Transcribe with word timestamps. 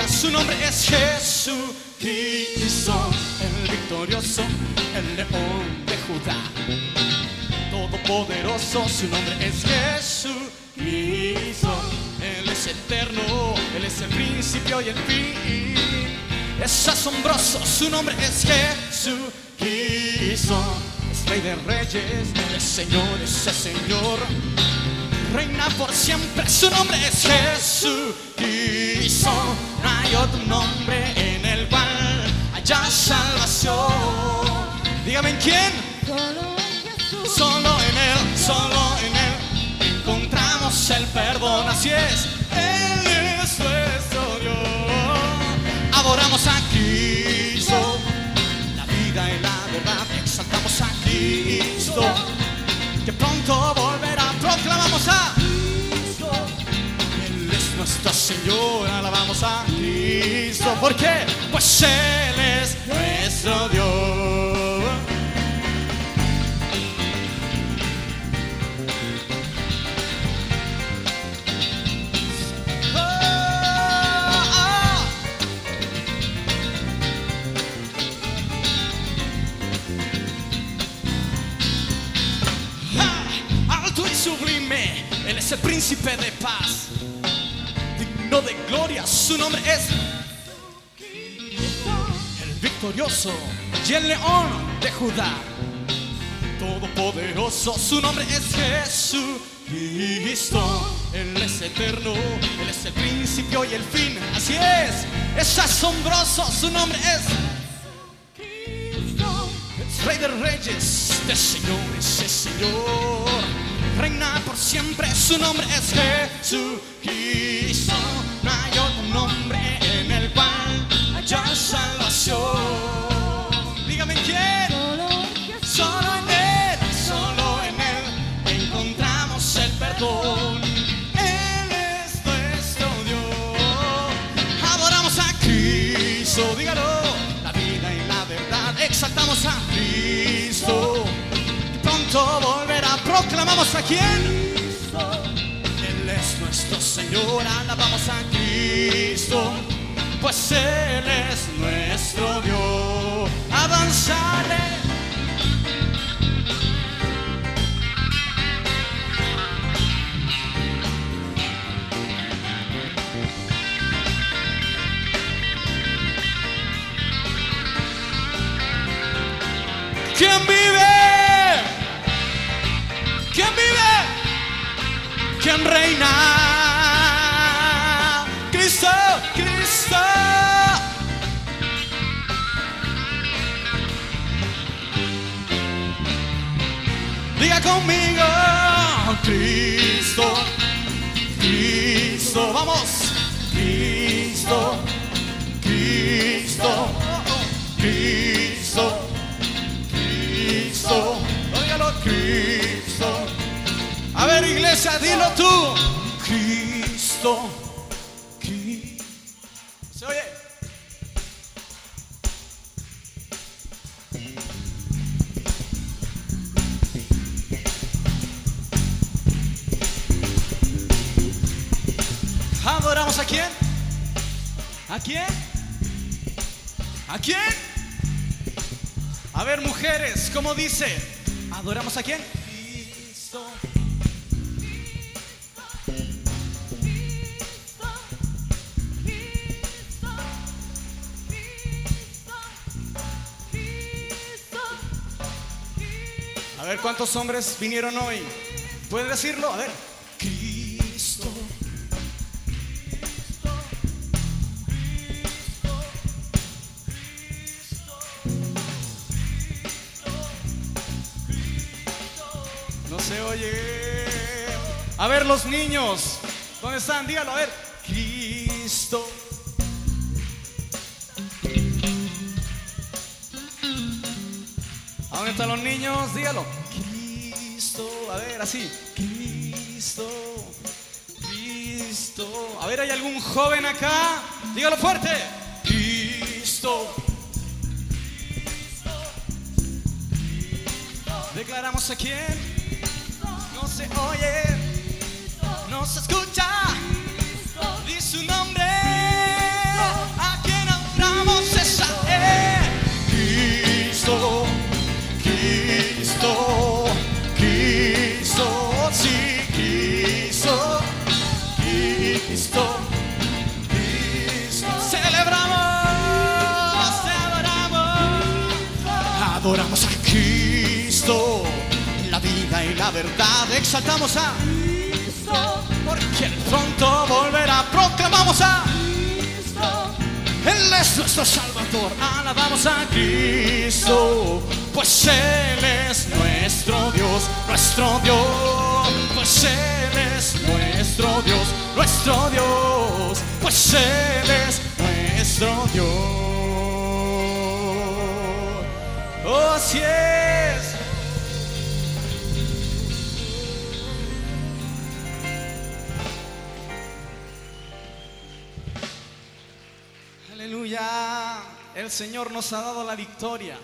Su 0.00 0.30
nombre 0.30 0.56
es 0.66 0.88
Jesús 0.88 1.74
Cristo, 1.98 3.10
el 3.40 3.70
victorioso, 3.70 4.42
el 4.96 5.16
león 5.16 5.84
de 5.84 5.96
Judá. 5.98 6.36
Todopoderoso, 7.70 8.88
su 8.88 9.06
nombre 9.08 9.36
es 9.46 9.62
Jesús 9.62 10.48
Cristo. 10.74 11.78
Él 12.22 12.48
es 12.48 12.66
eterno, 12.68 13.54
Él 13.76 13.84
es 13.84 14.00
el 14.00 14.08
principio 14.08 14.80
y 14.80 14.88
el 14.88 14.96
fin. 14.96 15.74
Es 16.64 16.88
asombroso, 16.88 17.64
su 17.66 17.90
nombre 17.90 18.14
es 18.18 18.44
Jesús 18.44 19.30
Cristo. 19.58 20.58
Es 21.10 21.28
Rey 21.28 21.40
de 21.42 21.54
Reyes, 21.56 22.28
es 22.56 22.62
Señor, 22.62 23.20
es 23.22 23.46
el 23.46 23.54
Señor 23.54 24.18
reina 25.32 25.68
por 25.78 25.92
siempre. 25.92 26.48
Su 26.48 26.70
nombre 26.70 26.96
es 27.06 27.26
Jesús 27.26 28.14
Cristo. 28.36 29.30
No 29.82 29.88
hay 29.88 30.14
otro 30.14 30.42
nombre 30.46 31.12
en 31.16 31.44
el 31.44 31.68
cual 31.68 31.88
haya 32.54 32.84
salvación. 32.90 33.76
Dígame 35.04 35.30
en 35.30 35.36
quién. 35.36 35.72
Solo 37.36 37.70
en 37.80 37.96
Él, 37.96 38.38
solo 38.38 38.96
en 39.06 39.16
Él 39.16 39.42
encontramos 40.02 40.90
el 40.90 41.04
perdón. 41.06 41.68
Así 41.68 41.90
es, 41.90 42.26
Él 42.52 43.06
es 43.42 43.58
nuestro 43.58 44.38
Dios. 44.40 44.56
Adoramos 45.92 46.46
a 46.46 46.60
Cristo, 46.70 47.21
a 59.42 59.64
Cristo. 59.66 60.74
¿Por? 60.80 60.94
Pues 61.50 61.82
Él 61.82 62.40
es 62.40 62.76
nuestro 62.86 63.68
Dios. 63.68 64.84
Ah, 72.94 74.44
ah. 74.54 75.06
Ah, 83.68 83.84
Alto 83.84 84.04
y 84.06 84.14
sublime, 84.14 85.04
Él 85.26 85.38
es 85.38 85.52
el 85.52 85.58
príncipe 85.58 86.16
de 86.16 86.32
paz, 86.32 86.88
gloria, 88.72 89.06
su 89.06 89.36
nombre 89.36 89.60
es 89.60 89.90
el 92.42 92.54
victorioso 92.54 93.30
y 93.86 93.92
el 93.92 94.08
león 94.08 94.46
de 94.80 94.90
Judá. 94.92 95.34
Todopoderoso, 96.58 97.78
su 97.78 98.00
nombre 98.00 98.24
es 98.24 98.44
Jesús 98.54 99.42
Cristo. 99.68 100.62
Él 101.12 101.36
es 101.36 101.60
eterno, 101.60 102.14
Él 102.14 102.68
es 102.70 102.86
el 102.86 102.94
principio 102.94 103.64
y 103.66 103.74
el 103.74 103.84
fin. 103.84 104.18
Así 104.34 104.54
es, 104.54 105.04
es 105.36 105.58
asombroso, 105.58 106.50
su 106.50 106.70
nombre 106.70 106.98
es 106.98 107.22
es 109.82 110.04
Rey 110.06 110.16
de 110.16 110.28
Reyes, 110.28 111.20
de 111.26 111.36
Señores, 111.36 112.22
es 112.24 112.32
Señor. 112.32 113.28
Reina 113.98 114.40
por 114.46 114.56
siempre, 114.56 115.14
su 115.14 115.36
nombre 115.36 115.66
es 115.66 115.92
Jesús 115.92 116.80
Cristo, 136.32 136.56
dígalo. 136.56 136.80
La 137.44 137.52
vida 137.52 137.92
y 137.92 138.08
la 138.08 138.24
verdad, 138.24 138.80
exaltamos 138.80 139.44
a 139.44 139.54
Cristo. 139.74 141.04
Y 141.74 141.78
pronto 141.78 142.40
volverá, 142.40 142.96
proclamamos 143.04 143.74
a 143.74 143.82
quién. 143.82 144.62
Él 145.86 146.08
es 146.08 146.40
nuestro 146.40 146.80
Señor, 146.80 147.46
alabamos 147.60 148.08
a 148.08 148.22
Cristo. 148.30 149.52
Pues 150.22 150.52
Él 150.52 151.04
es 151.06 151.48
nuestro 151.58 152.40
Dios. 152.40 153.30
Avanzaré. 153.50 154.71
¿Quién 170.22 170.46
vive? 170.46 170.94
¿Quién 173.34 173.48
vive? 173.56 173.92
¿Quién 175.42 175.64
reina? 175.64 176.12
Cristo, 178.52 178.86
Cristo. 179.34 179.96
Diga 187.40 187.60
conmigo, 187.60 188.24
Cristo, 189.24 190.34
Cristo, 191.40 192.52
vamos, 192.52 193.11
¿Adoramos 223.02 223.18
a 223.18 223.26
quién? 223.26 223.48
¿A 224.88 225.00
quién? 225.00 225.26
¿A 227.08 227.18
quién? 227.18 227.36
A 229.32 229.42
ver, 229.42 229.60
mujeres, 229.60 230.30
¿cómo 230.32 230.54
dice? 230.54 230.86
¿Adoramos 231.50 231.96
a 231.96 232.04
quién? 232.04 232.20
Cristo. 232.44 233.44
A 246.60 246.62
ver, 246.62 246.78
¿cuántos 246.78 247.16
hombres 247.16 247.56
vinieron 247.58 247.98
hoy? 247.98 248.22
¿Pueden 248.88 249.08
decirlo? 249.08 249.52
A 249.52 249.56
ver. 249.56 249.91
A 265.02 265.08
ver, 265.08 265.26
los 265.26 265.46
niños. 265.46 266.20
¿Dónde 266.60 266.78
están? 266.78 267.08
Dígalo, 267.08 267.32
a 267.32 267.34
ver. 267.34 267.50
Cristo. 267.84 269.04
¿A 275.10 275.16
dónde 275.16 275.32
están 275.32 275.48
los 275.48 275.58
niños? 275.58 276.14
Dígalo. 276.14 276.46
Cristo. 276.70 277.90
A 278.12 278.16
ver, 278.18 278.40
así. 278.40 278.70
Cristo. 278.94 280.08
Cristo. 281.28 282.58
A 282.60 282.68
ver, 282.68 282.82
¿hay 282.82 282.90
algún 282.90 283.18
joven 283.20 283.66
acá? 283.66 284.22
Dígalo 284.54 284.76
fuerte. 284.76 285.10
Cristo. 285.64 286.94
Declaramos 291.34 291.90
a 291.90 291.96
quién 291.96 292.61
no 293.62 293.68
se 293.68 293.84
oye, 293.84 294.42
no 295.70 295.86
se 295.86 296.00
escucha, 296.00 296.44
di 297.86 298.00
su 298.00 298.20
nombre, 298.24 298.64
a 300.18 300.40
quien 300.42 300.68
adoramos 300.68 301.54
es 301.54 301.80
a 301.80 301.84
él. 302.08 302.64
Cristo, 303.08 304.46
Cristo, 305.22 306.86
Cristo, 307.36 308.90
sí, 308.90 309.46
Cristo, 309.54 310.80
Cristo. 311.58 312.80
Cristo. 313.68 314.66
Celebramos, 314.90 315.86
celebramos, 317.04 317.88
adoramos 319.36 319.84
a 319.84 319.91
verdad. 322.92 323.50
Exaltamos 323.56 324.16
a 324.16 324.32
Cristo, 324.42 325.64
porque 325.84 326.26
Él 326.26 326.34
pronto 326.48 327.06
volverá. 327.08 327.64
Proclamamos 327.70 328.40
a 328.40 328.64
Cristo, 328.64 329.94
Él 330.46 330.72
es 330.80 330.96
nuestro 330.98 331.24
Salvador. 331.24 331.92
Alabamos 332.00 332.66
a 332.66 332.86
Cristo, 332.90 334.42
pues 334.74 335.06
Él 335.06 335.64
es 335.64 336.08
nuestro 336.08 336.92
Dios, 336.92 337.22
nuestro 337.48 338.00
Dios. 338.04 338.88
Pues 339.14 339.44
Él 339.44 339.98
es 340.16 340.36
nuestro 340.46 341.22
Dios, 341.22 341.48
nuestro 341.74 342.30
Dios. 342.30 343.18
Pues 343.40 343.74
Él 343.74 344.30
es 344.48 344.60
nuestro 344.78 345.68
Dios. 345.72 345.86
Oh, 349.24 349.52
así 349.54 349.80
El 361.74 361.90
Señor 361.90 362.30
nos 362.32 362.52
ha 362.52 362.60
dado 362.60 362.84
la 362.84 362.94
victoria. 362.94 363.56